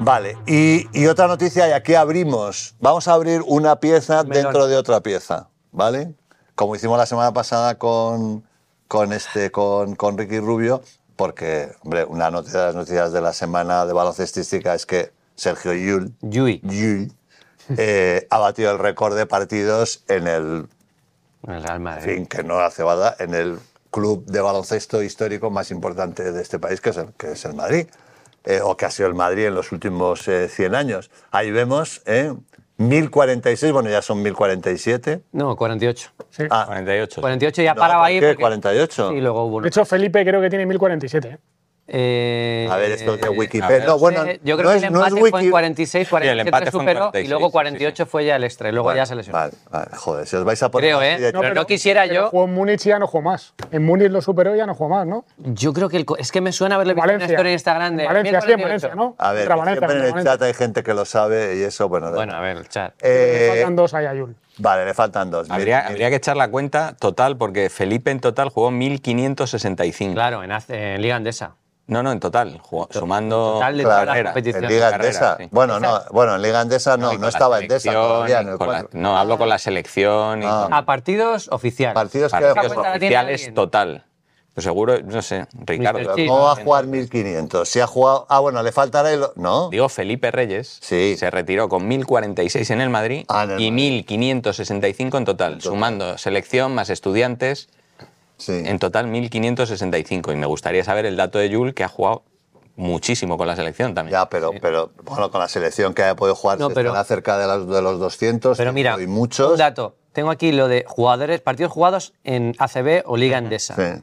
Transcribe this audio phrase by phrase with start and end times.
[0.00, 2.74] Vale, y, y otra noticia, y aquí abrimos.
[2.80, 6.14] Vamos a abrir una pieza dentro de otra pieza, ¿vale?
[6.54, 8.42] Como hicimos la semana pasada con,
[8.86, 10.82] con, este, con, con Ricky Rubio,
[11.14, 15.74] porque, hombre, una noticia de las noticias de la semana de baloncestística es que Sergio
[15.74, 16.62] Yul, Yui.
[16.62, 17.12] Yul
[17.76, 20.68] eh, ha batido el récord de partidos en el,
[21.46, 22.14] el Real en Madrid.
[22.14, 23.58] fin, que no hace bada, en el
[23.90, 27.54] club de baloncesto histórico más importante de este país, que es el, que es el
[27.54, 27.86] Madrid,
[28.44, 31.10] eh, o que ha sido el Madrid en los últimos eh, 100 años.
[31.30, 32.32] Ahí vemos, ¿eh?
[32.78, 35.22] 1046, bueno, ya son 1047.
[35.32, 36.10] No, 48.
[36.30, 36.44] Sí.
[36.50, 37.20] Ah, 48.
[37.20, 38.20] 48 ya No, paraba ¿por ahí.
[38.20, 38.26] qué?
[38.28, 39.12] porque- 48.
[39.14, 39.62] Y luego hubo uno.
[39.64, 41.38] De hecho, Felipe creo que tiene 1047.
[41.88, 42.66] ¿Eh?
[42.66, 43.86] Eh, a ver, esto de eh, Wikipedia.
[43.86, 45.50] no, bueno, Eh, Yo creo no que es, el no es empate fue en Wiki-
[45.50, 48.68] 46, 47 empate fue en superó y 46, luego sí, 48 fue ya el extra
[48.68, 49.38] y luego Vale, ya se lesionó.
[49.38, 51.18] Vale, vale, joder, si os vais a poner Creo, ¿eh?
[51.18, 53.54] de- No, pero no quisiera pero yo- Jugó en Múnich y ya no jugó más.
[53.72, 55.24] En Múnich lo superó y ya no jugó más, ¿no?
[55.38, 57.24] Yo creo que el es que me suena haberle visto Valencia.
[57.26, 58.88] una historia en Instagram de Valencia, sí, en 1048.
[58.88, 59.14] Valencia, ¿no?
[59.18, 62.10] A ver, Valencia, siempre en el chat hay gente que lo sabe y eso, bueno.
[62.12, 62.94] Bueno, a ver, el chat.
[63.02, 64.36] Eh, Le faltan dos ahí a Yul.
[64.60, 65.48] Vale, le faltan dos.
[65.50, 70.14] Habría, que echar la cuenta total, porque Felipe en total jugó 1565.
[70.14, 71.54] Claro, en Liga Andesa.
[71.88, 74.28] No, no, en total, jugó- sumando total de Claro, todas las carrera.
[74.28, 74.70] En competiciones.
[74.70, 75.48] Liga sí.
[75.50, 78.40] Bueno, no, bueno, en Liga Endesa no, no, estaba Endesa todavía.
[78.40, 80.60] en el la- no, hablo con la selección y Ah.
[80.64, 81.94] con A partidos oficiales.
[81.94, 84.04] Partidos que partidos tiene oficiales total.
[84.52, 86.14] Pues seguro, no sé, Ricardo.
[86.14, 87.68] ¿Cómo va a jugar 1500?
[87.68, 88.26] Si ha jugado.
[88.28, 89.24] Ah, bueno, le faltará el.
[89.36, 89.70] ¿No?
[89.70, 91.16] Digo, Felipe Reyes Sí.
[91.16, 93.72] se retiró con 1046 en el Madrid Ah, en el y Madrid.
[93.72, 97.68] 1565 en total, sumando selección más estudiantes,
[98.38, 98.62] Sí.
[98.64, 100.32] en total 1565.
[100.32, 102.22] Y me gustaría saber el dato de Yul, que ha jugado
[102.76, 104.12] muchísimo con la selección también.
[104.12, 107.36] Ya, pero, pero bueno, con la selección que haya podido jugar, No, se pero- cerca
[107.36, 108.56] de los, de los 200.
[108.56, 109.52] Pero mira, y muchos.
[109.52, 109.96] un dato.
[110.12, 113.74] Tengo aquí lo de jugadores, partidos jugados en ACB o Liga Endesa.
[113.76, 114.02] Sí.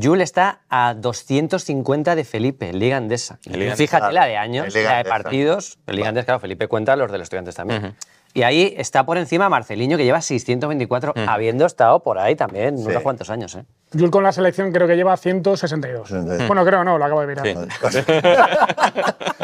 [0.00, 3.00] Jul está a 250 de Felipe, en Liga
[3.46, 5.78] Liga Fíjate la de años, la de partidos.
[5.86, 7.96] Liga Endesa, claro, Felipe cuenta los de los estudiantes también.
[8.36, 13.02] Y ahí está por encima Marceliño, que lleva 624, habiendo estado por ahí también unos
[13.02, 13.54] cuantos años.
[13.54, 13.64] ¿eh?
[13.92, 16.08] Yul con la selección creo que lleva 162.
[16.08, 16.46] 62.
[16.46, 17.46] Bueno, creo no, lo acabo de mirar.
[17.46, 17.54] Sí.
[17.54, 18.02] Vale,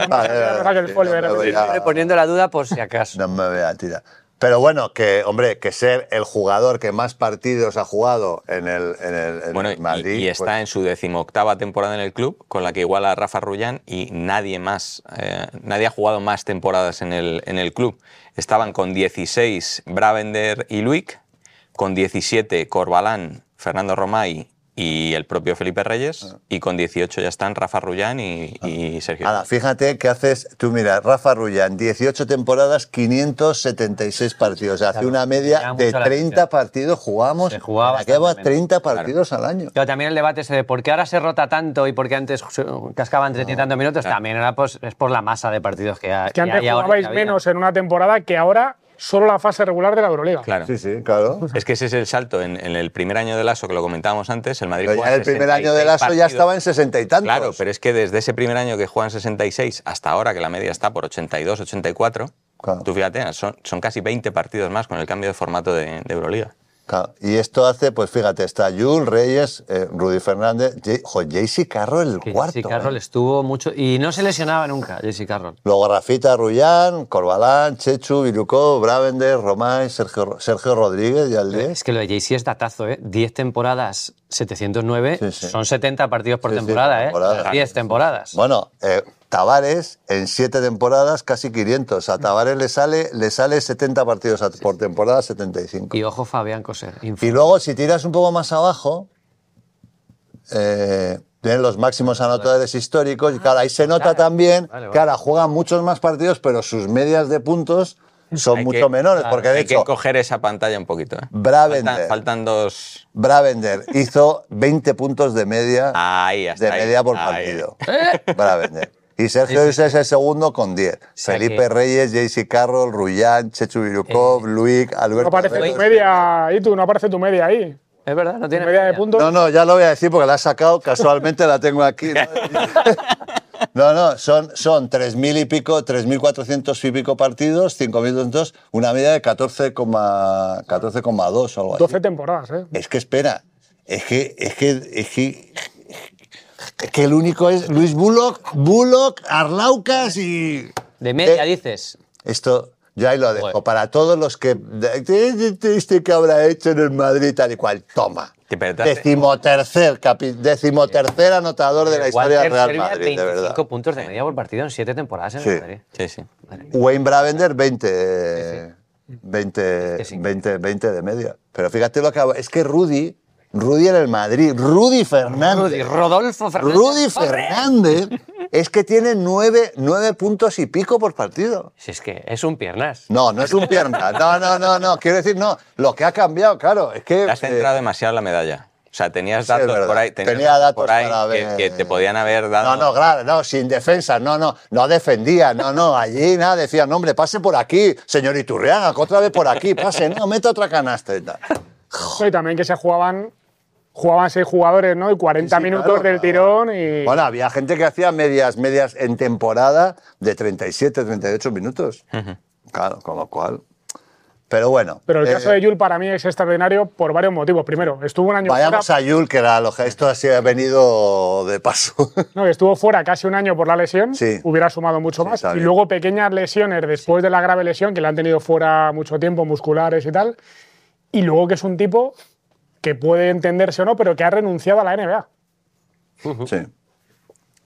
[0.62, 3.18] vale, sí, Siempre poniendo la duda por si acaso.
[3.18, 4.02] No me voy a tirar.
[4.42, 8.96] Pero bueno, que, hombre, que ser el jugador que más partidos ha jugado en el,
[9.00, 10.18] en el, en Bueno, y- Madrid.
[10.18, 13.14] y, está pues, en su decimoctava temporada en el club, con la que iguala a
[13.14, 17.72] Rafa Rullán y nadie más, eh, nadie ha jugado más temporadas en el, en el
[17.72, 17.96] club.
[18.34, 21.20] Estaban con 16 Bravender y Luic,
[21.76, 27.54] con 17 Corbalán, Fernando Romay y el propio Felipe Reyes, y con 18 ya están
[27.54, 29.28] Rafa Rullán y, y Sergio.
[29.28, 34.80] Ahora, fíjate que haces, tú mira, Rafa Rullán, 18 temporadas, 576 partidos.
[34.82, 36.48] Hace Claro, una media de mucho la 30 atención.
[36.48, 37.52] partidos jugamos.
[37.52, 39.70] Se jugaba Aquí va bastante 30 partidos al año.
[39.72, 42.16] Pero también el debate ese de por qué ahora se rota tanto y por qué
[42.16, 42.42] antes
[42.94, 46.12] cascaban treinta y tantos minutos, también era pues, es por la masa de partidos que,
[46.12, 46.84] ha- Que antes hay ahora.
[46.84, 50.42] jugabais que menos en una temporada que ahora solo la fase regular de la Euroliga.
[50.42, 50.64] Claro.
[50.66, 51.40] Sí, sí, claro.
[51.54, 52.40] Es que ese es el salto.
[52.40, 55.14] En, en el primer año del ASO, que lo comentábamos antes, el Madrid Pero ya
[55.14, 57.24] el primer año 66 del ASO ya estaba en 60 y tantos.
[57.24, 60.48] Claro, pero es que desde ese primer año que juegan 66 hasta ahora, que la
[60.48, 62.26] media está por 82, 84,
[62.58, 62.82] Claro.
[62.84, 66.14] tú fíjate, son, son casi 20 partidos más con el cambio de formato de, de
[66.14, 66.54] Euroliga.
[66.84, 72.20] Claro, Y esto hace, pues fíjate, está Jules, Reyes, eh, Rudy Fernández, JC Carroll el
[72.20, 72.58] Que cuarto.
[72.58, 72.98] JC Carroll ¿eh?
[72.98, 75.56] estuvo mucho y no se lesionaba nunca, JC Carroll.
[75.64, 81.70] Luego Rafita Rullán, Corbalán, Chechu, Virucó, Bravender, Romay, Sergio, Sergio Rodríguez y al 10.
[81.70, 82.98] Es que lo de JC es datazo, ¿eh?
[83.00, 85.48] 10 temporadas, 709, Sí, sí.
[85.48, 87.48] son 70 partidos por Sí, temporada, por temporada.
[87.48, 87.52] ¿eh?
[87.52, 88.34] 10 temporadas.
[88.34, 92.08] Bueno, eh, Tavares en siete temporadas casi 500.
[92.10, 95.96] A Tavares le sale, le sale 70 partidos por temporada, 75.
[95.96, 96.94] Y ojo Fabián Coser.
[97.02, 99.08] Y luego, si tiras un poco más abajo,
[100.50, 103.34] eh, tienen los máximos anotadores históricos.
[103.34, 104.16] Y claro, ahí se nota claro.
[104.16, 107.96] también que ahora juegan muchos más partidos, pero sus medias de puntos
[108.34, 109.24] son Hay mucho que- menores.
[109.30, 111.16] Porque de Hay que hecho, coger esa pantalla un poquito.
[111.16, 111.20] ¿eh?
[111.30, 111.84] Bravender.
[111.84, 113.08] Faltan, faltan dos...
[113.12, 116.80] Bravender hizo 20 puntos de media, Ahí, hasta de ahí.
[116.82, 117.24] media por Ahí.
[117.24, 117.76] partido.
[118.36, 118.92] Bravender.
[119.18, 120.98] Y Sergio Luis es el segundo con 10.
[121.14, 125.28] sea Felipe que- Reyes, JC Carroll, Rullán, Chechu Virukov, Luic, No Alberto.
[125.28, 127.76] aparece tu media ahí, tú, no aparece tu media ahí.
[128.04, 129.20] Es verdad, no tiene media de puntos.
[129.22, 132.08] No, no, ya lo voy a decir porque la he sacado, casualmente la tengo aquí.
[132.12, 132.20] ¿no?
[133.74, 139.22] No, no, son, son 3.000 y pico, 3.400 y pico partidos, 5.200, una media de
[139.22, 139.72] 14,2
[140.66, 141.84] 14,2 o algo así.
[141.84, 142.66] 12 temporadas, ¿eh?
[142.72, 143.44] Es que espera,
[143.84, 145.52] es que, es que, es que,
[146.82, 150.70] es que el único es Luis Bullock, Bullock, Arlaucas y...
[151.00, 151.98] De media, Eh, dices.
[152.24, 153.64] Esto, Yo ahí lo dejo.
[153.64, 154.56] Para todos los que.
[155.62, 157.84] ¿Este que habrá hecho en el Madrid tal y cual?
[157.94, 158.32] Toma.
[158.48, 163.66] Que Decimotercer, capi- decimotercer anotador de la historia del Real Madrid, de 25 verdad.
[163.66, 165.48] puntos de media por partido en 7 temporadas en Sí.
[165.48, 165.78] el Madrid.
[165.96, 166.22] Sí, sí.
[166.72, 168.74] Wayne Bravender, 20,
[169.06, 170.18] 20, Que sí.
[170.18, 171.36] 20, 20 de media.
[171.50, 172.34] Pero fíjate lo que hago.
[172.34, 173.16] Es que Rudy,
[173.54, 175.70] Rudy en el Madrid, Rudy Fernández.
[175.70, 176.76] Rudy, Rodolfo Fernández.
[176.76, 177.10] Rudy.
[177.10, 178.08] Fernández
[178.52, 181.72] es que tiene nueve, nueve puntos y pico por partido.
[181.76, 183.06] Si es que es un piernas.
[183.08, 184.12] No, no es un pierna.
[184.12, 184.98] No, no, no, no.
[184.98, 185.58] Quiero decir, no.
[185.76, 187.24] Lo que ha cambiado, claro, es que.
[187.24, 188.68] Te has eh, centrado demasiado en la medalla.
[188.84, 191.70] O sea, tenías datos por ahí, tenías Tenía datos por ahí para que, ver- que
[191.70, 192.76] te podían haber dado.
[192.76, 196.84] No, no, claro, no, sin defensa, no, no, no defendía, no, no, allí nada, decía,
[196.84, 200.50] no, hombre, pase por aquí, señor Iturriaga, que otra vez por aquí, pase, no, meta
[200.50, 201.38] otra canasta y tal.
[202.26, 203.30] Y también que se jugaban,
[203.92, 205.10] jugaban seis jugadores, ¿no?
[205.10, 206.20] Y 40 Sí, minutos claro, del claro.
[206.20, 207.04] tirón y...
[207.04, 212.04] Bueno, había gente que hacía medias, medias en temporada de 37, 38 minutos.
[212.70, 213.60] Claro, con lo cual.
[214.48, 215.00] Pero bueno.
[215.06, 217.64] Pero el eh, caso de Yul para mí es extraordinario por varios motivos.
[217.64, 220.42] Primero, estuvo un año Vayamos fuera, a Yul, que era lo que esto así ha
[220.42, 221.94] venido de paso.
[222.34, 224.40] no, estuvo fuera casi un año por la lesión, Sí.
[224.42, 225.56] hubiera sumado mucho Sí, más.
[225.56, 229.18] Y luego pequeñas lesiones después de la grave lesión, que le han tenido fuera mucho
[229.18, 230.36] tiempo, musculares y tal.
[231.12, 232.14] Y luego que es un tipo
[232.82, 235.28] que puede entenderse o no, pero que ha renunciado a la NBA.
[236.46, 236.56] sí.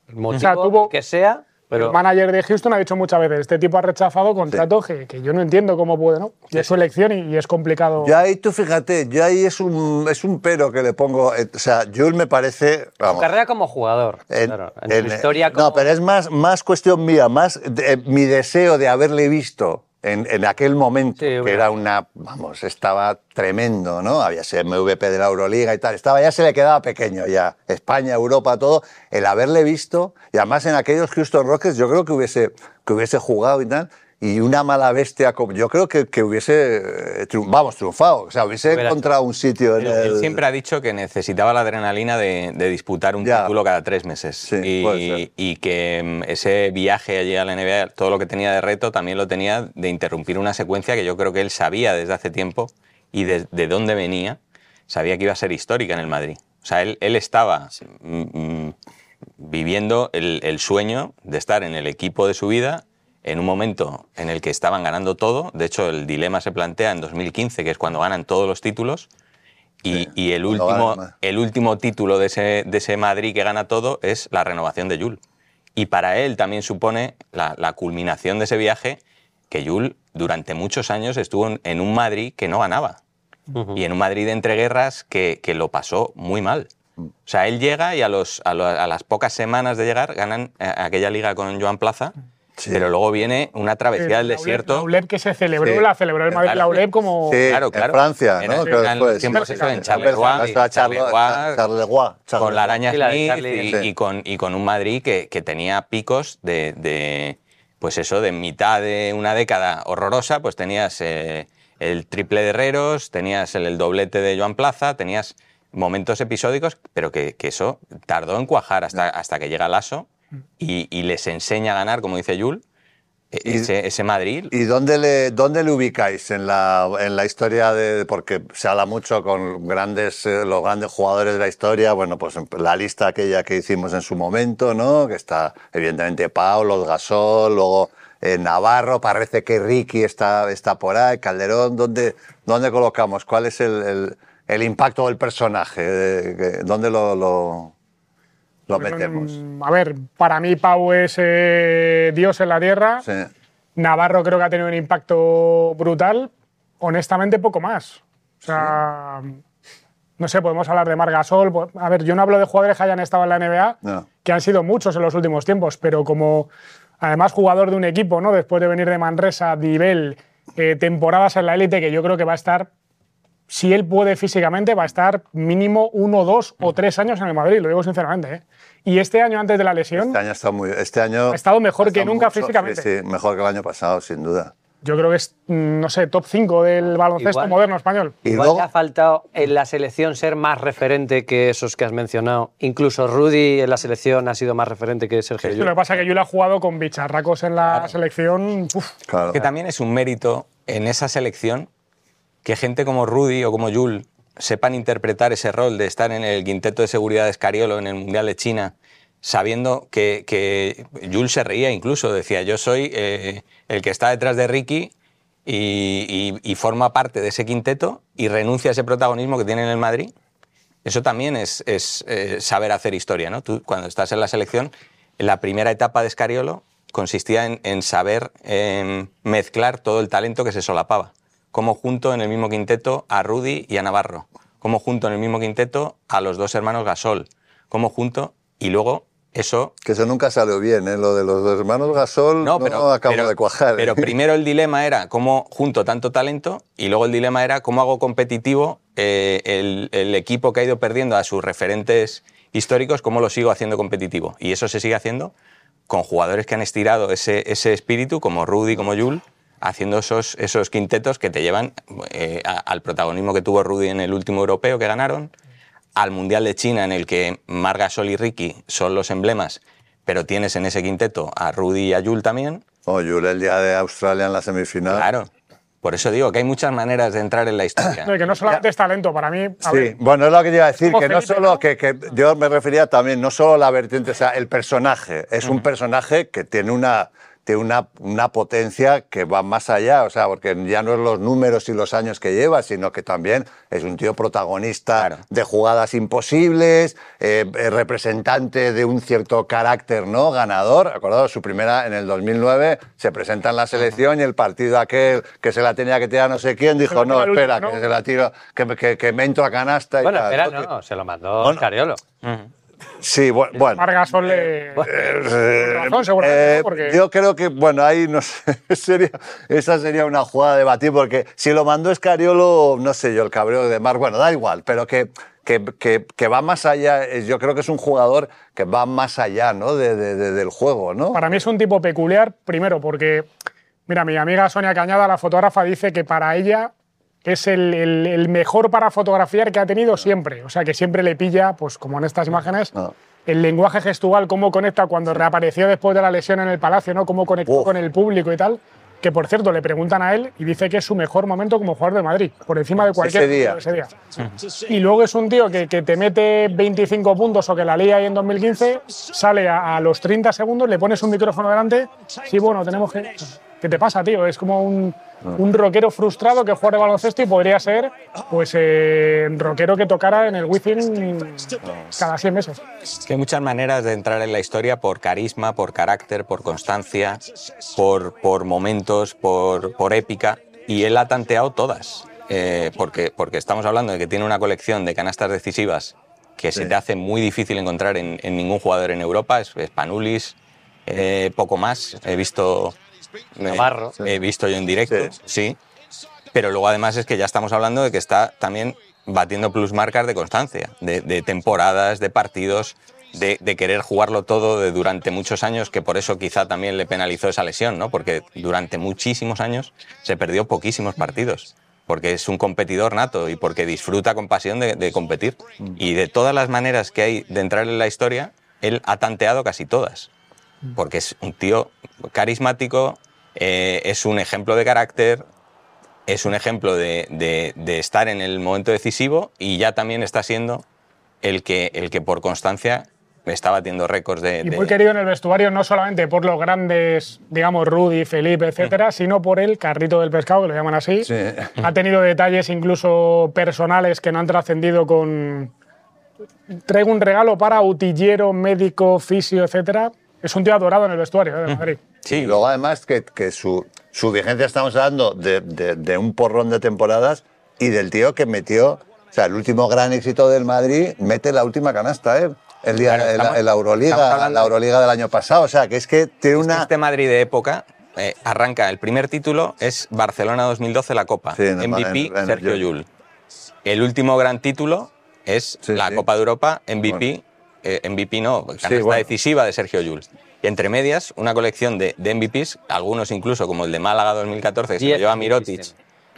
[0.08, 3.40] El motivo sea, tuvo- que sea, pero el manager de Houston ha dicho muchas veces,
[3.40, 6.32] este tipo ha rechazado contratos que, que yo no entiendo cómo puede, ¿no?
[6.50, 8.04] Y es su elección y, y es complicado.
[8.06, 11.34] Yo ahí, tú fíjate, yo ahí es un, es un pero que le pongo.
[11.34, 12.84] eh, O sea, Yul me parece.
[12.84, 14.20] su Vamos, carrera como jugador.
[14.28, 15.66] En- claro, en en- su historia como...
[15.66, 19.82] No, pero es más, más cuestión mía, más de- eh, mi deseo de haberle visto
[20.06, 21.54] en, en aquel momento, Sí, que bueno.
[21.54, 24.22] era una, vamos, estaba tremendo, ¿no?
[24.22, 27.56] Había sido MVP de la Euroliga y tal, estaba ya se le quedaba pequeño ya,
[27.66, 32.12] España, Europa, todo, el haberle visto, y además en aquellos Houston Rockets yo creo que
[32.12, 32.52] hubiese,
[32.84, 37.22] que hubiese jugado y tal, y una mala bestia, como- yo creo que, que hubiese,
[37.22, 40.18] eh, vamos, triunfado, o sea, hubiese Hubiera- encontrado un sitio en Él, el...
[40.20, 43.42] siempre ha dicho que necesitaba la adrenalina de, de disputar un Ya.
[43.42, 44.36] título cada tres meses.
[44.36, 48.52] Sí, y, y que mm, ese viaje allí a la NBA, todo lo que tenía
[48.52, 51.92] de reto, también lo tenía de interrumpir una secuencia que yo creo que él sabía
[51.92, 52.68] desde hace tiempo
[53.12, 54.38] y de, de dónde venía,
[54.86, 56.38] sabía que iba a ser histórica en el Madrid.
[56.62, 57.68] O sea, él, él estaba
[58.00, 58.22] mm,
[58.66, 58.74] mm,
[59.36, 62.84] viviendo el, el sueño de estar en el equipo de su vida
[63.26, 65.50] en un momento en el que estaban ganando todo.
[65.54, 69.08] De hecho, el dilema se plantea en 2015, que es cuando ganan todos los títulos.
[69.82, 73.68] Y, Sí, y el, último, el último título de ese, de ese Madrid que gana
[73.68, 75.20] todo es la renovación de Yul.
[75.74, 78.98] Y para él también supone la, la culminación de ese viaje
[79.48, 83.02] que Yul durante muchos años estuvo en, en un Madrid que no ganaba.
[83.76, 86.66] Y en un Madrid de entreguerras que, que lo pasó muy mal.
[86.98, 90.14] O sea, él llega y a, los, a, lo- a las pocas semanas de llegar
[90.14, 92.12] ganan eh, aquella liga con Joan Plaza,
[92.56, 92.70] Sí.
[92.72, 94.76] pero luego viene una travesía del La ULEP- desierto.
[94.76, 95.80] La ULEP que se celebró, Sí.
[95.80, 96.58] la celebró el Madrid, Claro.
[96.58, 97.30] la ULEP como...
[97.32, 97.92] Sí, Claro, en claro.
[97.92, 98.64] Francia, ¿no?
[98.64, 100.52] Que fue, los tiempos eso, en Charleroi,
[102.38, 106.74] con la araña Smith y, con, y con un Madrid que, que tenía picos de,
[106.76, 107.38] de,
[107.78, 111.46] pues eso, de mitad de una década horrorosa, pues tenías eh,
[111.78, 115.36] el triple de Herreros, tenías el, el doblete de Joan Plaza, tenías
[115.72, 120.06] momentos episódicos, pero que, que eso tardó en cuajar hasta, hasta que llega Lasso
[120.58, 122.62] y, y les enseña a ganar, como dice Yul,
[123.30, 124.46] e- ese, ese Madrid.
[124.52, 128.04] ¿Y dónde le, dónde le ubicáis en la, en la historia de.?
[128.06, 131.92] Porque se habla mucho con grandes, eh, los grandes jugadores de la historia.
[131.92, 135.08] Bueno, pues la lista aquella que hicimos en su momento, ¿no?
[135.08, 137.90] Que está, evidentemente, Paulo, Gasol, luego
[138.20, 141.76] eh, Navarro, parece que Ricky está, está por ahí, Calderón.
[141.76, 143.24] ¿Dónde, dónde colocamos?
[143.24, 144.16] ¿Cuál es el, el-
[144.48, 145.82] el impacto del personaje?
[145.84, 147.75] Eh, ¿Dónde lo, lo,
[148.68, 149.40] lo Pues, metemos?
[149.62, 153.00] A ver, para mí Pau es eh, Dios en la tierra.
[153.02, 153.12] Sí.
[153.76, 156.30] Navarro creo que ha tenido un impacto brutal.
[156.78, 157.98] Honestamente, poco más.
[158.40, 159.22] O sea,
[160.18, 161.52] no sé, podemos hablar de Margasol.
[161.52, 164.08] po- A ver, yo no hablo de jugadores que hayan estado en la NBA, No.
[164.22, 166.48] que han sido muchos en los últimos tiempos, pero como
[166.98, 168.32] además jugador de un equipo, ¿no?
[168.32, 170.16] Después de venir de Manresa, Dibel,
[170.56, 172.70] eh, temporadas en la élite, que yo creo que va a estar,
[173.48, 177.34] si él puede físicamente, va a estar mínimo uno, dos o tres años en el
[177.34, 178.34] Madrid, lo digo sinceramente.
[178.34, 178.42] ¿eh?
[178.84, 180.70] Y este año antes de la lesión, Este año está muy.
[180.70, 182.82] Este año Ha estado mejor que estado nunca mucho- físicamente.
[182.82, 184.54] Sí, sí, mejor que el año pasado, sin duda.
[184.82, 187.48] yo creo que es, mm, no sé, top 5 del baloncesto Igual.
[187.48, 188.14] moderno español.
[188.22, 191.84] Y Igual luego, te ha faltado en la selección ser más referente que esos que
[191.84, 192.52] has mencionado.
[192.60, 195.68] Incluso Rudy en la selección ha sido más referente que Sergio Lo Llull.
[195.70, 198.68] que pasa es que Yul ha jugado con bicharracos en la selección.
[198.72, 199.32] uf, claro.
[199.32, 201.68] Que también es un mérito en esa selección
[202.46, 204.06] que gente como Rudy o como Yul
[204.38, 207.94] sepan interpretar ese rol de estar en el quinteto de seguridad de Escariolo en el
[207.94, 208.76] Mundial de China,
[209.20, 210.86] sabiendo que, que
[211.28, 214.92] se reía incluso, decía, yo soy eh, el que está detrás de Ricky
[215.44, 219.78] y, forma parte de ese quinteto y renuncia a ese protagonismo que tiene en el
[219.78, 220.10] Madrid.
[220.84, 223.42] Eso también es, eh, saber hacer historia, ¿no?
[223.42, 224.70] Tú, cuando estás en la selección,
[225.18, 226.62] la primera etapa de Escariolo
[226.92, 228.30] consistía en, saber
[229.24, 231.12] mezclar todo el talento que se solapaba.
[231.56, 234.26] Como junto en el mismo quinteto a Rudy y a Navarro.
[234.58, 237.30] Como junto en el mismo quinteto a los dos hermanos Gasol.
[237.70, 240.98] Como junto y luego eso Que eso nunca salió bien, ¿eh?
[240.98, 243.72] Lo de los dos hermanos Gasol no, pero- de cuajar.
[243.72, 243.76] ¿eh?
[243.78, 247.80] Pero primero el dilema era cómo junto tanto talento y luego el dilema era cómo
[247.80, 252.22] hago competitivo eh, el, el equipo que ha ido perdiendo a sus referentes
[252.52, 254.36] históricos, cómo lo sigo haciendo competitivo.
[254.40, 255.32] Y eso se sigue haciendo
[255.86, 259.22] con jugadores que han estirado ese, ese espíritu, como Rudy, como Jul,
[259.60, 261.72] haciendo esos, esos quintetos que te llevan
[262.10, 265.30] eh, a- al protagonismo que tuvo Rudy en el último europeo que ganaron,
[265.94, 269.60] al Mundial de China en el que Marga, Sol y Ricky son los emblemas,
[270.04, 272.64] pero tienes en ese quinteto a Rudy y a Jul también.
[272.84, 274.96] Oh, Jule, el día de Australia en la semifinal.
[274.96, 275.24] Claro.
[275.80, 278.04] Por eso digo que hay muchas maneras de entrar en la historia.
[278.06, 279.44] No, y que no solamente es talento, para mí.
[279.44, 281.58] a Sí, ver, bueno, es lo que yo iba a decir, que no solo, ¿no?
[281.58, 285.48] que, que yo me refería también, no solo la vertiente, o sea, el personaje, es
[285.48, 287.10] un personaje que tiene una,
[287.46, 291.20] tiene una, una potencia que va más allá, o sea, porque ya no es los
[291.20, 295.22] números y los años que lleva, sino que también es un tío protagonista Claro.
[295.30, 300.32] de jugadas imposibles, eh, eh, representante de un cierto carácter, ¿no?
[300.32, 304.80] Ganador, acordados, su primera, en el 2009, se presenta en la selección y el partido
[304.80, 307.88] aquel que se la tenía que tirar no sé quién, dijo, no, espera, que se
[307.88, 310.32] la tiro, que, que, que me entro a canasta y Bueno, tal.
[310.32, 310.66] espera, ¿no?
[310.68, 311.60] no, se lo mandó Bueno.
[311.60, 311.94] Cariolo.
[313.00, 313.76] Sí, bu- bueno.
[313.76, 314.68] Margasol le.
[314.70, 316.62] Eh, razón, seguramente, eh, ¿no?
[316.62, 318.42] Porque- Yo creo que, bueno, ahí no sé,
[318.76, 319.10] sería,
[319.48, 323.30] esa sería una jugada de debatir, porque si lo mandó Escariolo, no sé yo, el
[323.30, 325.10] cabreo de Mar, bueno, da igual, pero que,
[325.44, 328.84] que, que- que va más allá, es- yo creo que es un jugador que va
[328.86, 329.74] más allá, ¿no?
[329.76, 331.12] De- de- de- del juego, ¿no?
[331.12, 333.24] Para mí es un tipo peculiar, primero porque,
[333.86, 336.72] mira, mi amiga Sonia Cañada, la fotógrafa, dice que para ella
[337.32, 340.42] es el, el- el mejor para fotografiar que ha tenido siempre.
[340.44, 342.72] O sea, que siempre le pilla, pues como en estas imágenes,
[343.26, 347.04] el lenguaje gestual, cómo conecta cuando reapareció después de la lesión en el Palacio, ¿no?
[347.04, 347.64] Cómo conectó Uf.
[347.64, 348.58] con el público y tal.
[349.00, 351.74] Que por cierto, le preguntan a él y dice que es su mejor momento como
[351.74, 353.54] jugador del Madrid, por encima de cualquier Ese día.
[353.58, 353.86] ese día.
[354.70, 357.96] Y luego es un tío que, que te mete 25 puntos o que la lía
[357.96, 361.88] ahí en 2015, sale a, a los 30 segundos, le pones un micrófono delante.
[362.06, 363.14] Sí, bueno, tenemos que.
[363.60, 364.26] ¿Qué te pasa, tío?
[364.26, 364.94] Es como un,
[365.24, 367.90] un rockero frustrado que juega de baloncesto y podría ser,
[368.30, 371.34] pues, eh, rockero que tocara en el Wizzing
[371.98, 372.62] cada 100 meses.
[372.82, 376.42] Es que hay muchas maneras de entrar en la historia por carisma, por carácter, por
[376.42, 377.18] constancia,
[377.76, 380.38] por, por momentos, por, por épica.
[380.66, 382.04] Y él ha tanteado todas.
[382.28, 385.94] Eh, porque, porque estamos hablando de que tiene una colección de canastas decisivas
[386.36, 389.40] que se te hace muy difícil encontrar en, en ningún jugador en Europa.
[389.40, 390.34] Es, es Panulis,
[390.86, 391.98] eh, poco más.
[392.04, 392.74] He visto.
[393.36, 393.92] Navarro.
[394.04, 395.56] He visto yo en directo, sí.
[396.32, 400.14] Pero luego además es que ya estamos hablando de que está también batiendo plusmarcas de
[400.14, 402.76] constancia, de, de temporadas, de partidos,
[403.14, 406.84] de, de querer jugarlo todo de durante muchos años, que por eso quizá también le
[406.84, 407.90] penalizó esa lesión, ¿no?
[407.90, 411.54] Porque durante muchísimos años se perdió poquísimos partidos.
[411.86, 415.36] Porque es un competidor nato y porque disfruta con pasión de, de competir.
[415.76, 419.44] Y de todas las maneras que hay de entrar en la historia, él ha tanteado
[419.44, 420.10] casi todas
[420.74, 421.70] porque es un tío
[422.12, 422.98] carismático,
[423.36, 425.24] eh, es un ejemplo de carácter,
[426.06, 430.22] es un ejemplo de, de- de estar en el momento decisivo y ya también está
[430.22, 430.64] siendo
[431.22, 432.84] el que, el que por constancia
[433.24, 434.42] está batiendo récords de...
[434.44, 438.46] Y de- muy querido en el vestuario, no solamente por los grandes, digamos, Rudy, Felipe,
[438.46, 441.02] etcétera, sino por el carrito del pescado, que lo llaman así.
[441.02, 441.14] Sí.
[441.60, 445.52] Ha tenido detalles incluso personales que no han trascendido con.
[446.66, 449.90] Traigo un regalo para utillero, médico, fisio, etcétera.
[450.22, 451.78] Es un tío adorado en el vestuario ¿eh, de Madrid.
[452.06, 456.14] Sí, Y luego además que, que su, su vigencia estamos hablando de, de- de un
[456.14, 457.24] porrón de temporadas
[457.58, 461.44] y del tío que metió, o sea, el último gran éxito del Madrid, mete la
[461.44, 462.30] última canasta, ¿eh?
[462.62, 465.76] El día, Claro, estamos- estamos Euroliga, hablando- la Euroliga del año pasado, o sea, que
[465.76, 466.62] es que tiene una...
[466.62, 467.64] Este Madrid de época
[467.96, 472.16] eh, arranca, el primer título es Barcelona 2012 la Copa, Sí, en el- MVP en-
[472.16, 472.86] en- Sergio Llull.
[473.64, 474.90] El último gran título
[475.24, 475.92] es Sí, la.
[475.94, 477.24] Copa de Europa, MVP,
[477.64, 478.92] eh, MVP no, canasta bueno.
[478.98, 480.02] decisiva de Sergio Llull.
[480.42, 484.74] Y entre medias, una colección de, de MVPs, algunos incluso como el de Málaga 2014,
[484.74, 485.62] que se lo lleva Mirotic.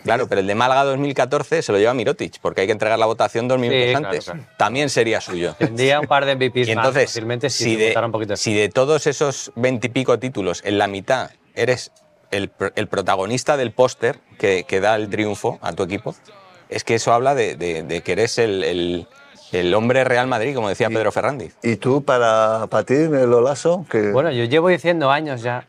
[0.05, 3.07] Claro, pero el de Málaga 2014 se lo lleva Mirotic, porque hay que entregar la
[3.07, 4.25] votación dos minutos Sí, antes.
[4.27, 4.41] claro.
[4.57, 5.55] También sería suyo.
[5.59, 8.37] Tendría un par de MVPs Y más, entonces, fácilmente, si, de, juntara un poquito.
[8.37, 11.91] si de todos esos veintipico títulos, en la mitad eres
[12.31, 16.15] el, pr- el protagonista del póster que, que da el triunfo a tu equipo,
[16.69, 19.07] es que eso habla de, de- de que eres el, el-
[19.53, 21.57] el hombre Real Madrid, como decía Pedro Fernández.
[21.63, 23.87] ¿Y tú para, para ti, el Olaso?
[23.91, 24.11] Que...
[24.13, 25.65] Bueno, yo llevo diciendo años ya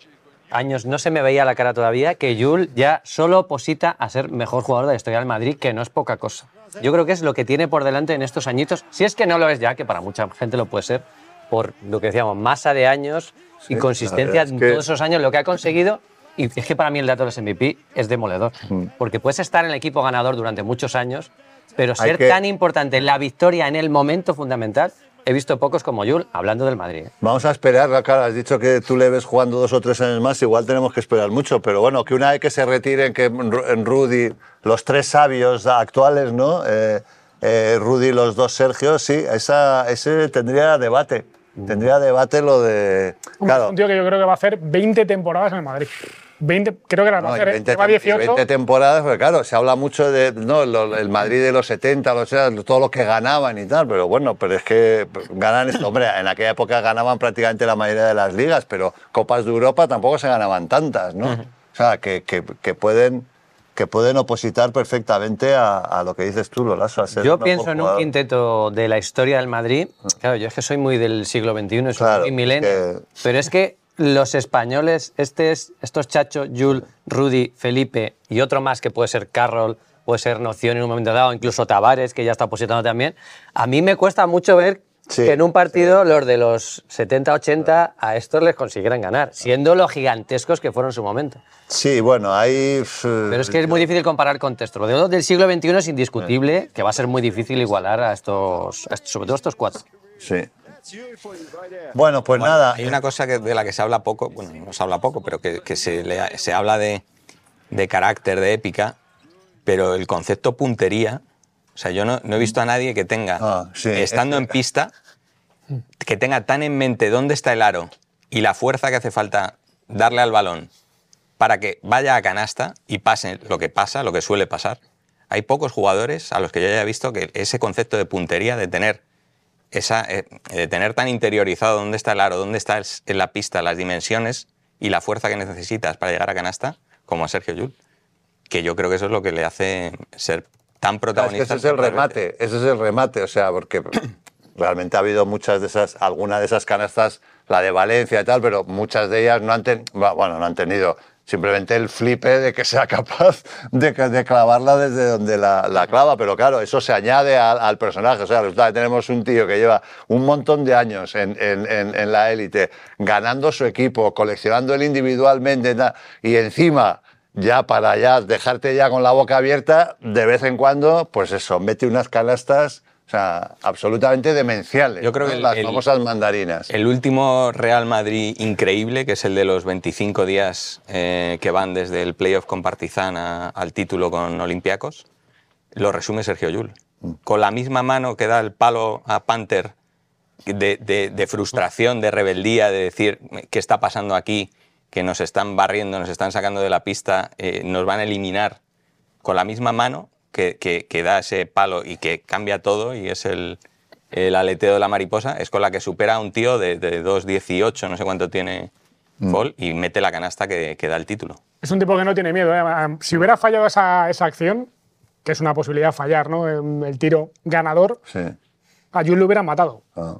[0.52, 4.32] años no se me veía la cara todavía que Jules ya solo posita a ser
[4.32, 6.48] mejor jugador de la historia del Madrid, que no es poca cosa.
[6.82, 9.28] Yo creo que es lo que tiene por delante en estos añitos, si es que
[9.28, 11.04] no lo es ya, que para mucha gente lo puede ser,
[11.52, 13.34] por lo que decíamos, masa de años
[13.68, 16.00] y Sí, consistencia es en que- todos esos años, lo que ha conseguido.
[16.38, 18.86] Y es que para mí el dato de los MVP es demoledor, Mm.
[18.98, 21.30] porque puedes estar en el equipo ganador durante muchos años,
[21.76, 24.92] pero ser que- tan importante la victoria en el momento fundamental,
[25.26, 27.06] he visto pocos como Jules hablando del Madrid.
[27.08, 27.12] ¿eh?
[27.22, 30.22] Vamos a esperar, claro, has dicho que tú le ves jugando dos o tres años
[30.22, 33.26] más, igual tenemos que esperar mucho, pero bueno, que una vez que se retiren, que
[33.26, 34.34] en Ru- en Rudy,
[34.64, 36.64] los tres sabios actuales, ¿no?
[36.66, 37.02] Eh,
[37.42, 41.26] eh, Rudy, los dos Sergios, sí, esa, ese tendría debate.
[41.68, 43.16] Tendría debate lo de.
[43.40, 45.88] Claro, Un tío que yo creo que va a hacer 20 temporadas en el Madrid.
[46.40, 47.52] 20, creo que va No, a y hacer, ¿eh?
[47.54, 48.18] 20, Lleva tem- y 18.
[48.18, 52.14] 20 temporadas, porque claro, se habla mucho de no, lo- el Madrid de los 70,
[52.14, 52.30] los,
[52.66, 55.88] todo lo que ganaban y tal, pero bueno, pero es que ganan esto.
[55.90, 59.88] Hombre, en aquella época ganaban prácticamente la mayoría de las ligas, pero Copas de Europa
[59.88, 61.32] tampoco se ganaban tantas, ¿no?
[61.34, 63.26] O sea, que, que- que pueden
[63.76, 67.02] que pueden opositar perfectamente a, a lo que dices tú, Lolaso.
[67.02, 69.88] a ser Yo pienso en un quinteto de la historia del Madrid.
[70.20, 72.70] Claro, yo es que soy muy del siglo XXI, soy Claro, muy milenio.
[72.70, 78.62] que- Pero es que los españoles, este es- estos chachos, Jules, Rudy, Felipe y otro
[78.62, 82.24] más que puede ser Carroll, puede ser Noción en un momento dado, incluso Tavares, que
[82.24, 83.14] ya está positando también.
[83.54, 87.94] A mí me cuesta mucho ver Sí, que en un partido los de los 70-80
[87.98, 91.42] a estos les consiguieran ganar, siendo los gigantescos que fueron en su momento.
[91.68, 92.84] Sí, bueno, ahí.
[93.02, 94.80] Pero es que es muy difícil comparar contextos.
[94.80, 98.00] Lo de los del siglo XXI es indiscutible que va a ser muy difícil igualar
[98.02, 99.82] a estos, a estos- sobre todo a estos cuatro.
[100.20, 100.36] Sí.
[101.94, 102.74] Bueno, pues nada.
[102.74, 105.22] Hay una cosa que, de la que se habla poco, bueno, no se habla poco,
[105.22, 107.04] pero que, que se, le- se habla de,
[107.70, 108.96] de carácter, de épica,
[109.64, 111.22] pero el concepto puntería,
[111.76, 114.42] o sea, yo no, no he visto a nadie que tenga, Ah, sí, estando es
[114.42, 114.92] en pista,
[116.06, 117.90] que tenga tan en mente dónde está el aro
[118.30, 119.56] y la fuerza que hace falta
[119.88, 120.70] darle al balón
[121.38, 124.80] para que vaya a canasta y pase lo que pasa, lo que suele pasar.
[125.30, 128.68] Hay pocos jugadores a los que yo haya visto que ese concepto de puntería, de
[128.68, 129.04] tener
[129.72, 133.62] esa, eh, de tener tan interiorizado dónde está el aro, dónde está en la pista
[133.62, 134.48] las dimensiones
[134.80, 137.76] y la fuerza que necesitas para llegar a canasta, como a Sergio Llull,
[138.50, 140.48] que yo creo que eso es lo que le hace ser
[140.80, 141.44] tan Es que protagonista.
[141.44, 143.84] ese es el remate, ese es el remate, o sea, porque
[144.56, 148.42] realmente ha habido muchas de esas, alguna de esas canastas, la de Valencia y tal,
[148.42, 150.98] pero muchas de ellas no han, ten- bueno, no han tenido
[151.30, 156.18] simplemente el flipe de que sea capaz de, de clavarla desde donde la, la clava,
[156.18, 159.46] pero claro, eso se añade al, al personaje, o sea, resulta que tenemos un tío
[159.46, 164.14] que lleva un montón de años en, en- en- en la élite, ganando su equipo,
[164.14, 165.76] coleccionando él individualmente
[166.24, 167.02] y encima
[167.34, 171.60] ya para ya dejarte ya con la boca abierta, de vez en cuando, pues eso,
[171.60, 175.04] mete unas canastas, o sea, absolutamente demenciales.
[175.04, 175.32] Yo creo ¿no?
[175.32, 176.70] que el- las el- famosas mandarinas.
[176.70, 181.74] El último Real Madrid increíble, que es el de los 25 días eh, que van
[181.74, 185.08] desde el playoff con Partizan a- al título con Olympiacos,
[185.72, 186.72] lo resume Sergio Llull.
[187.24, 189.74] Con la misma mano que da el palo a Panther
[190.46, 193.20] de, de- de frustración, de rebeldía, de decir
[193.50, 194.52] qué está pasando aquí,
[194.92, 198.60] que nos están barriendo, nos están sacando de la pista, eh, nos van a eliminar,
[199.24, 203.10] con la misma mano que, que- que da ese palo y que cambia todo y
[203.10, 203.58] es el,
[204.12, 207.04] el aleteo de la mariposa, es con la que supera a un tío de, de
[207.04, 208.72] 2.18, no sé cuánto tiene
[209.32, 211.36] Paul, y mete la canasta que, que da el título.
[211.62, 212.54] Es un tipo que no tiene miedo.
[212.56, 212.98] ¿eh?
[213.02, 214.70] Si hubiera fallado esa, esa acción,
[215.26, 216.48] que es una posibilidad fallar, ¿no?
[216.48, 218.20] El el tiro ganador, Sí.
[218.94, 219.84] a Jules lo hubieran matado.
[219.96, 220.16] Ah.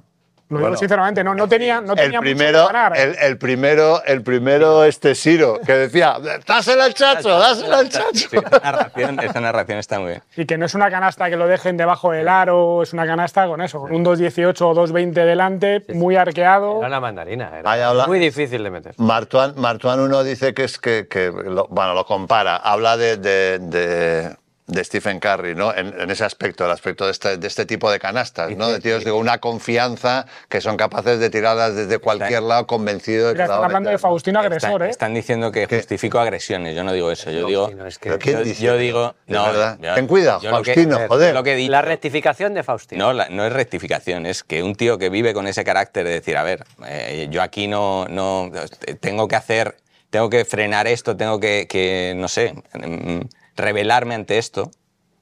[0.50, 0.78] Lo digo Bueno.
[0.78, 2.98] sinceramente, no, no tenía, no El tenía mucho primero, que ganar.
[2.98, 3.04] ¿eh?
[3.04, 8.28] el, el primero, el primero, este Siro, que decía, dásela al chacho, dásela al chacho.
[8.30, 10.24] Sí, esa, narración, esa narración está muy bien.
[10.36, 13.46] Y que no es una canasta que lo dejen debajo del aro, es una canasta
[13.46, 16.80] con eso, con un 2.18 o 2.20 delante, muy arqueado.
[16.80, 17.52] Era una mandarina.
[17.60, 18.96] Era Ahí habla- muy difícil de meter.
[18.98, 23.60] Martuán, Martuán uno dice que es que, que lo- bueno, lo compara, habla de, de,
[23.60, 24.36] de-
[24.70, 25.74] de Stephen Curry, ¿no?
[25.76, 28.70] En, en ese aspecto, el aspecto de este, de este tipo de canastas, ¿no?
[28.70, 33.36] De tíos de una confianza que son capaces de tirarlas desde cualquier lado convencido de
[33.36, 33.98] que están hablando de.
[33.98, 34.90] Faustino Están, agresor, ¿eh?
[34.90, 37.64] están diciendo que justifico agresiones, yo no digo eso, yo digo...
[37.64, 39.16] Faustino, es que- ¿Pero quién yo, dice yo digo...
[39.28, 39.78] De no, verdad.
[39.82, 41.34] yo- Ten cuidado, yo lo que- Faustino, joder.
[41.34, 43.06] Lo que dicho- La rectificación de Faustino.
[43.08, 46.12] No, la- no es rectificación, es que un tío que vive con ese carácter de
[46.12, 48.52] decir, a ver, eh, yo aquí no, no
[49.00, 49.76] tengo que hacer,
[50.10, 53.20] tengo que frenar esto, tengo que, que, no sé, mm,
[53.60, 54.72] rebelarme ante esto.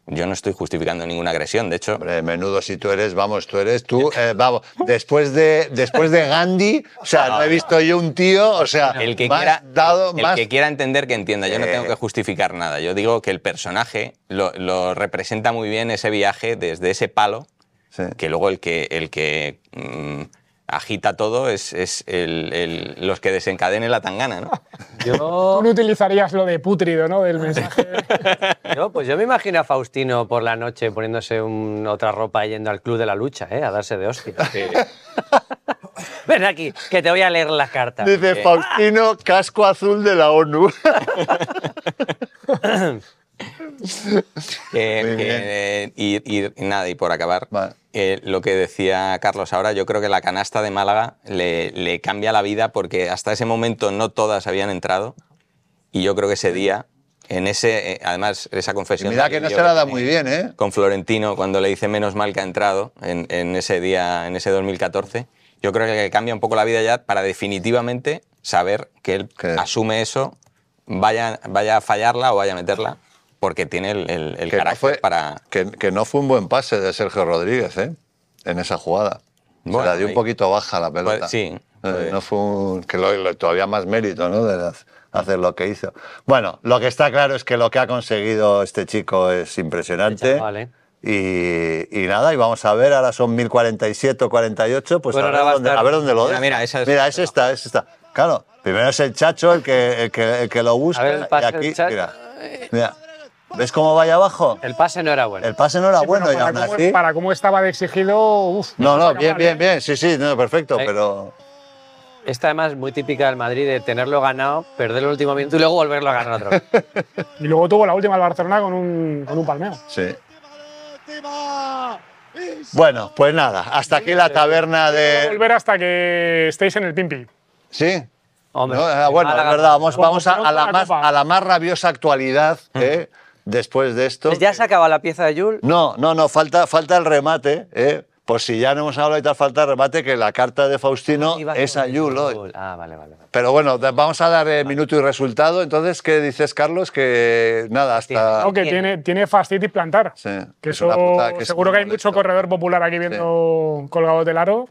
[0.09, 3.57] Yo no estoy justificando ninguna agresión, de hecho, Hombre, menudo si tú eres, vamos, tú
[3.57, 7.97] eres tú, eh, vamos, después de, después de Gandhi, o sea, no he visto yo
[7.97, 10.37] un tío, o sea, el que, más quiera, dado, el más...
[10.37, 12.79] que quiera entender que entienda, yo no tengo que justificar nada.
[12.79, 17.45] Yo digo que el personaje lo, lo representa muy bien ese viaje desde ese palo
[17.89, 18.03] Sí.
[18.15, 20.21] que luego el que, el que mm,
[20.67, 24.51] agita todo es, es el- el- los que desencadenen la tangana, ¿no?
[25.03, 27.23] Tú no utilizarías lo de pútrido, ¿no?
[27.23, 27.87] Del mensaje.
[28.75, 32.49] yo, pues yo me imagino a Faustino por la noche poniéndose un- otra ropa y
[32.49, 33.63] yendo al club de la lucha, ¿eh?
[33.63, 34.33] A darse de hostia.
[36.27, 38.05] Ven aquí, que te voy a leer las cartas.
[38.05, 40.69] Dice Faustino, casco azul de la ONU.
[44.73, 45.15] Bien.
[45.19, 47.73] eh, y, nada, y por acabar, Vale.
[47.93, 52.01] eh, lo que decía Carlos ahora, yo creo que la canasta de Málaga le, le
[52.01, 55.15] cambia la vida porque hasta ese momento no todas habían entrado
[55.91, 56.85] y yo creo que ese día,
[57.29, 59.09] en ese, eh, además, esa confesión...
[59.09, 60.51] Mira de que no alivio se la da tiene muy bien, ¿eh?
[60.55, 64.35] Con Florentino, cuando le dice menos mal que ha entrado en, en ese día, en
[64.35, 65.27] ese 2014,
[65.61, 70.01] yo creo que cambia un poco la vida ya para definitivamente saber que él asume
[70.01, 70.37] eso,
[70.85, 72.97] vaya, vaya a fallarla o vaya a meterla,
[73.39, 75.41] porque tiene el, el- el Que no, carácter fue, para...
[75.49, 77.93] que, que no fue un buen pase de Sergio Rodríguez, ¿eh?
[78.45, 79.21] En esa jugada.
[79.63, 81.19] Bueno, se la dio un poquito baja la pelota.
[81.19, 84.43] Pues sí, Eh, pues- no fue un- que lo- lo- todavía más mérito, ¿no?
[84.45, 85.93] De las- hacer lo que hizo.
[86.25, 90.25] Bueno, lo que está claro es que lo que ha conseguido este chico es impresionante.
[90.25, 90.69] Este chaval, ¿eh?
[91.03, 95.31] Y, y nada, y vamos a ver, ahora son 1047 o 48, pues Bueno, a,
[95.31, 96.41] ver a dónde, estar- a ver dónde lo Mira, deja.
[96.41, 97.85] mira, esa es- Mira, es esta, es esta.
[98.13, 101.01] Claro, primero es el chacho el que, el que, el que lo busca.
[101.01, 102.13] A ver el pase y aquí, mira,
[102.71, 102.95] mira.
[103.55, 104.59] ¿Ves cómo vaya abajo?
[104.61, 105.47] El pase no era bueno.
[105.47, 106.91] El pase no era Sí, bueno y para, aún cómo, así...
[106.91, 109.55] para cómo estaba de exigido, uf, No, no, bien, bien, ¿eh?
[109.59, 110.83] bien, sí, sí, no, perfecto, Sí.
[110.85, 111.33] pero...
[112.25, 115.59] Esta además es muy típica del Madrid de tenerlo ganado, perder el último minuto y
[115.59, 116.63] luego volverlo a ganar otra vez.
[117.39, 119.71] Y luego tuvo la última el Barcelona con un, con un palmeo.
[119.87, 120.13] Sí.
[122.73, 125.27] Bueno, pues nada, hasta aquí la taberna Voy a de...
[125.29, 127.25] volver hasta que estéis en el Pimpi.
[127.69, 128.03] ¿Sí?
[128.51, 131.43] Hombre, No, ah, bueno, es verdad, vamos, vamos a, a la más, a la más
[131.43, 133.09] rabiosa actualidad ¿eh?
[133.47, 134.29] Después de esto.
[134.29, 135.59] Pues ya se acaba la pieza de Jules.
[135.63, 138.03] No, no, no, falta, falta el remate, ¿eh?
[138.25, 140.77] Por si ya no hemos hablado y tal, falta el remate, que la carta de
[140.77, 142.51] Faustino es a Yul hoy.
[142.53, 143.15] Ah, vale, vale.
[143.15, 143.27] vale.
[143.31, 145.63] Pero bueno, vamos a dar eh, minuto y resultado.
[145.63, 146.91] Entonces, ¿qué dices, Carlos?
[146.91, 148.41] Que nada, hasta...
[148.41, 148.81] Aunque Tiene.
[148.81, 150.11] tiene, tiene fastitis plantar.
[150.15, 150.29] Sí,
[150.59, 154.37] Que es eso, putada, que seguro que hay mucho corredor popular aquí viendo colgados del
[154.37, 154.67] aro.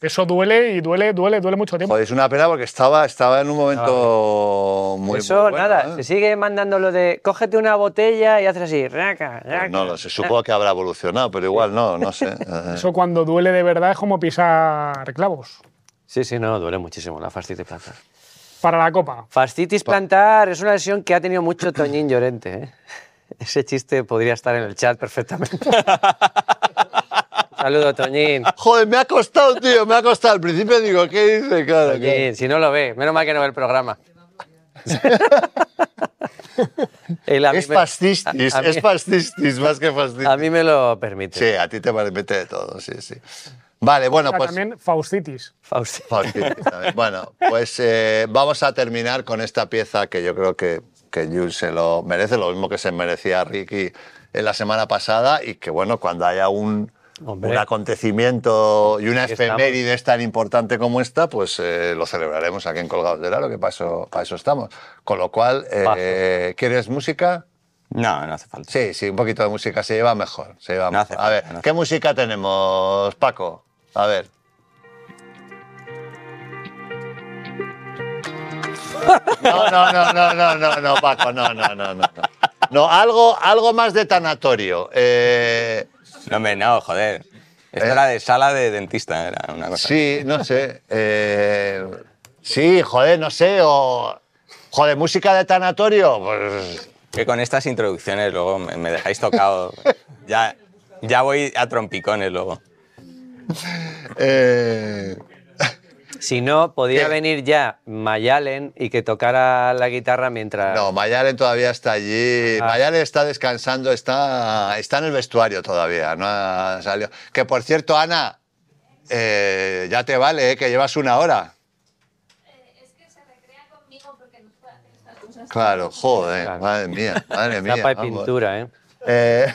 [0.00, 1.94] Eso duele y duele, duele, duele mucho tiempo.
[1.94, 5.82] Joder, es una pena porque estaba, estaba en un momento muy, Eso, muy bueno, nada,
[5.88, 5.94] ¿eh?
[5.96, 9.58] se sigue mandando lo de cógete una botella y haces así, raca, raca.
[9.60, 12.28] Pues No lo sé, supongo que habrá evolucionado, pero igual no, no sé.
[12.48, 15.58] Eh, Eso cuando duele de verdad es como pisar clavos.
[16.06, 17.94] Sí, sí, no, duele muchísimo la fascitis plantar.
[18.60, 19.26] Para la copa.
[19.28, 22.54] Fascitis plantar es una lesión que ha tenido mucho Toñín Llorente.
[22.54, 22.72] ¿eh?
[23.38, 25.58] Ese chiste podría estar en el chat perfectamente.
[27.58, 28.44] Saludo, Toñín.
[28.56, 30.34] Joder, me ha costado, tío, me ha costado.
[30.34, 31.66] Al principio digo, ¿qué dice?
[31.66, 33.98] Claro, Toñín, si no lo ve, menos mal que no ve el programa.
[37.26, 40.26] Es fascistis, a- a mí- es fascistis más que fascistis.
[40.26, 41.38] A mí me lo permite.
[41.38, 43.14] Sí, a ti te permite de todo, sí, sí.
[43.80, 44.48] Vale, bueno, pues...
[44.48, 45.54] También faustitis.
[45.60, 46.02] Fausti.
[46.08, 46.94] Fascistis también.
[46.96, 51.56] Bueno, pues eh, vamos a terminar con esta pieza que yo creo que, que Jules
[51.56, 53.92] se lo merece, lo mismo que se merecía Ricky
[54.32, 56.90] en la semana pasada y que bueno, cuando haya un,
[57.24, 57.50] Hombre.
[57.50, 59.56] un acontecimiento y una estamos.
[59.60, 63.58] efeméride tan importante como esta, pues eh, lo celebraremos aquí en Colgados del Aro, que
[63.58, 64.70] para eso, para eso estamos.
[65.04, 67.46] Con lo cual, eh, ¿quieres música?
[67.90, 68.70] No, no hace falta.
[68.70, 70.54] Sí, sí, un poquito de música se lleva mejor.
[70.58, 71.26] Se lleva No hace mejor.
[71.26, 73.64] A ver, no ¿qué música tenemos, Paco?
[73.94, 74.26] A ver.
[79.42, 82.04] No, no, no, no, no, no, no, Paco, no, no, no, no.
[82.70, 82.90] no.
[82.90, 84.90] Algo, algo más de tanatorio.
[84.92, 85.88] Eh,
[86.30, 87.24] No, hombre, no, joder.
[87.72, 87.92] Esto ¿Eh?
[87.92, 89.88] era de sala de dentista, era una cosa.
[89.88, 90.82] sí, no sé.
[90.88, 91.84] eh,
[92.42, 93.58] sí, joder, no sé.
[93.62, 94.18] O,
[94.70, 96.18] joder, música de tanatorio.
[96.22, 99.72] Pues, Que con estas introducciones luego me, me dejáis tocado.
[100.26, 100.56] ya,
[101.02, 102.60] ya voy a trompicones luego.
[104.16, 105.16] eh,
[106.28, 107.08] Si no, podía ¿Qué?
[107.08, 110.76] venir ya Mayalen y que tocara la guitarra mientras.
[110.76, 112.58] No, Mayalen todavía está allí.
[112.60, 112.66] Ah.
[112.66, 117.08] Mayalen está descansando, está, está en el vestuario todavía, no ha salido.
[117.32, 118.40] Que por cierto, Ana,
[119.08, 121.54] eh, ya te vale, eh, que llevas una hora.
[122.78, 125.48] Es que se recrea conmigo porque no puede hacer estas cosas.
[125.48, 126.60] Claro, joder, Claro.
[126.60, 127.76] madre mía, madre mía.
[127.76, 128.68] Tapa y pintura, ¿eh?
[129.06, 129.54] Eh,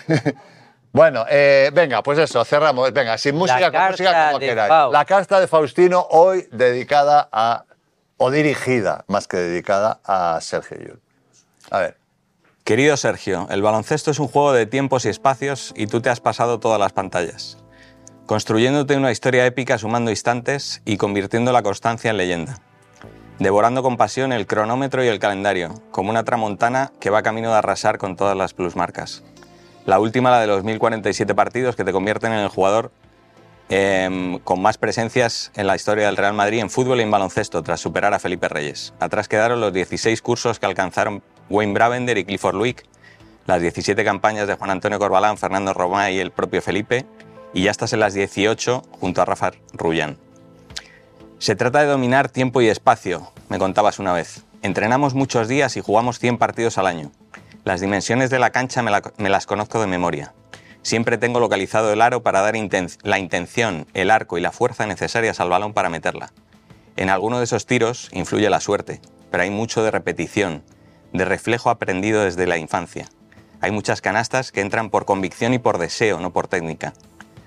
[0.93, 2.93] bueno, eh, venga, pues eso, cerramos.
[2.93, 4.69] Venga, sin música, con música como queráis.
[4.69, 4.93] Faust.
[4.93, 7.65] La carta de Faustino, hoy dedicada a,
[8.17, 11.01] o dirigida, más que dedicada, a Sergio Llull.
[11.71, 11.97] A ver.
[12.63, 16.21] Querido Sergio, el baloncesto es un juego de tiempos y espacios y tú te has
[16.21, 17.57] pasado todas las pantallas,
[18.27, 22.59] construyéndote una historia épica sumando instantes y convirtiendo la constancia en leyenda,
[23.39, 27.57] devorando con pasión el cronómetro y el calendario, como una tramontana que va camino de
[27.57, 29.23] arrasar con todas las plusmarcas.
[29.85, 32.91] La última, la de los 1047 partidos que te convierten en el jugador
[33.67, 37.61] em, con más presencias en la historia del Real Madrid en fútbol y en baloncesto,
[37.63, 38.93] tras superar a Felipe Reyes.
[38.99, 42.85] Atrás quedaron los 16 cursos que alcanzaron Wayne Bravender y Clifford Luick,
[43.45, 47.05] las 17 campañas de Juan Antonio Corbalán, Fernando Román y el propio Felipe,
[47.53, 50.17] y ya estás en las 18 junto a Rafa Rullán.
[51.39, 54.45] Se trata de dominar tiempo y espacio, me contabas una vez.
[54.61, 57.11] Entrenamos muchos días y jugamos 100 partidos al año.
[57.63, 60.33] Las dimensiones de la cancha me, la- me las conozco de memoria.
[60.81, 62.55] Siempre tengo localizado el aro para dar
[63.03, 66.33] la intención, el arco y la fuerza necesarias al balón para meterla.
[66.97, 68.99] En alguno de esos tiros influye la suerte,
[69.31, 70.61] pero hay mucho de repetición,
[71.13, 73.07] de reflejo aprendido desde la infancia.
[73.61, 76.93] Hay muchas canastas que entran por convicción y por deseo, no por técnica.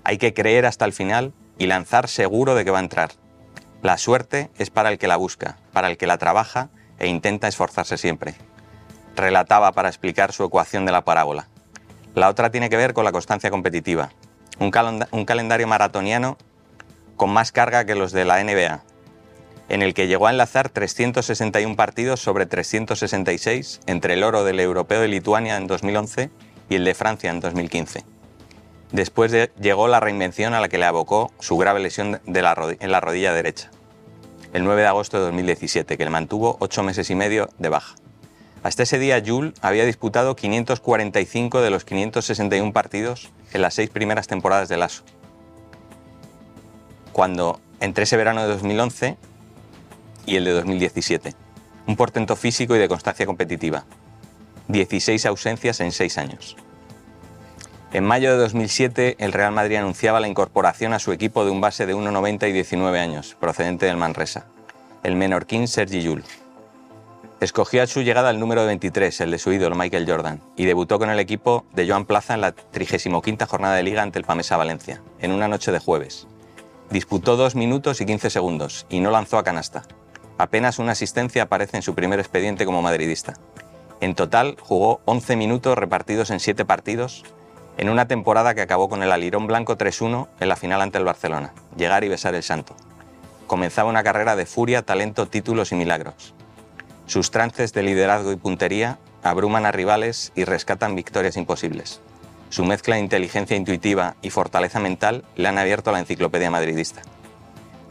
[0.02, 3.11] Hay que creer hasta el final y lanzar seguro de que va a entrar.
[3.83, 7.48] La suerte es para el que la busca, para el que la trabaja e intenta
[7.48, 8.35] esforzarse siempre.
[9.16, 11.48] Relataba para explicar su ecuación de la parábola.
[12.14, 14.11] La otra tiene que ver con la constancia competitiva.
[14.59, 16.37] Un, calenda- un calendario maratoniano
[17.16, 18.83] con más carga que los de la NBA,
[19.68, 25.00] en el que llegó a enlazar 361 partidos sobre 366 entre el oro del Europeo
[25.00, 26.31] de Lituania en 2011
[26.68, 28.05] y el de Francia en 2015.
[28.92, 32.55] Después de- llegó la reinvención a la que le abocó su grave lesión de la
[32.79, 33.70] en la rodilla derecha,
[34.52, 37.94] el 9 de agosto de 2017, que le mantuvo ocho meses y medio de baja.
[38.66, 44.26] Hasta ese día, Jules había disputado 545 de los 561 partidos en las seis primeras
[44.26, 45.05] temporadas del ASO.
[47.12, 49.18] Cuando entre ese verano de 2011
[50.26, 51.35] y el de 2017.
[51.87, 53.85] Un portento físico y de constancia competitiva.
[54.66, 56.57] 16 ausencias en 6 años.
[57.92, 61.61] En mayo de 2007, el Real Madrid anunciaba la incorporación a su equipo de un
[61.61, 64.46] base de 1,90 y 19 años, procedente del Manresa,
[65.05, 66.24] el menorquín Sergi Yul.
[67.38, 70.99] Escogió a su llegada el número 23, el de su ídolo Michael Jordan, y debutó
[70.99, 74.57] con el equipo de Joan Plaza en la 35 jornada de liga ante el Pamesa
[74.57, 76.27] Valencia, en una noche de jueves.
[76.90, 79.83] Disputó 2 minutos y 15 segundos y no lanzó a canasta.
[80.38, 83.35] Apenas una asistencia aparece en su primer expediente como madridista.
[84.01, 87.22] En total jugó 11 minutos repartidos en 7 partidos
[87.77, 91.05] en una temporada que acabó con el alirón blanco 3-1 en la final ante el
[91.05, 92.75] Barcelona, llegar y besar el santo.
[93.46, 96.35] Comenzaba una carrera de furia, talento, títulos y milagros.
[97.07, 102.01] Sus trances de liderazgo y puntería abruman a rivales y rescatan victorias imposibles.
[102.49, 107.03] Su mezcla de inteligencia intuitiva y fortaleza mental le han abierto a la enciclopedia madridista.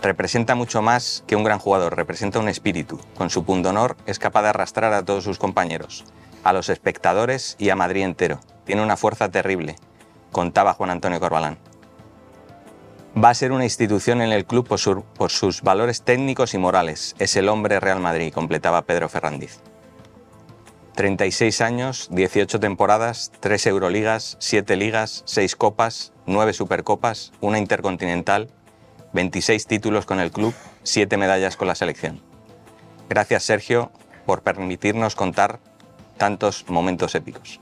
[0.01, 2.99] Representa mucho más que un gran jugador, representa un espíritu.
[3.17, 6.05] Con su pundonor es capaz de arrastrar a todos sus compañeros,
[6.43, 8.39] a los espectadores y a Madrid entero.
[8.65, 9.77] Tiene una fuerza terrible,
[10.31, 11.57] contaba Juan Antonio Corbalán.
[13.17, 17.15] Va a ser una institución en el club por, por sus valores técnicos y morales.
[17.17, 19.61] Es el hombre Real Madrid, completaba Pedro Ferrandiz.
[20.95, 28.49] 36 años, 18 temporadas, 3 Euroligas, 7 ligas, 6 copas, 9 supercopas, una intercontinental,
[29.13, 32.21] 26 títulos con el club, 7 medallas con la selección.
[33.07, 33.91] Gracias Sergio
[34.25, 35.59] por permitirnos contar
[36.17, 37.61] tantos momentos épicos.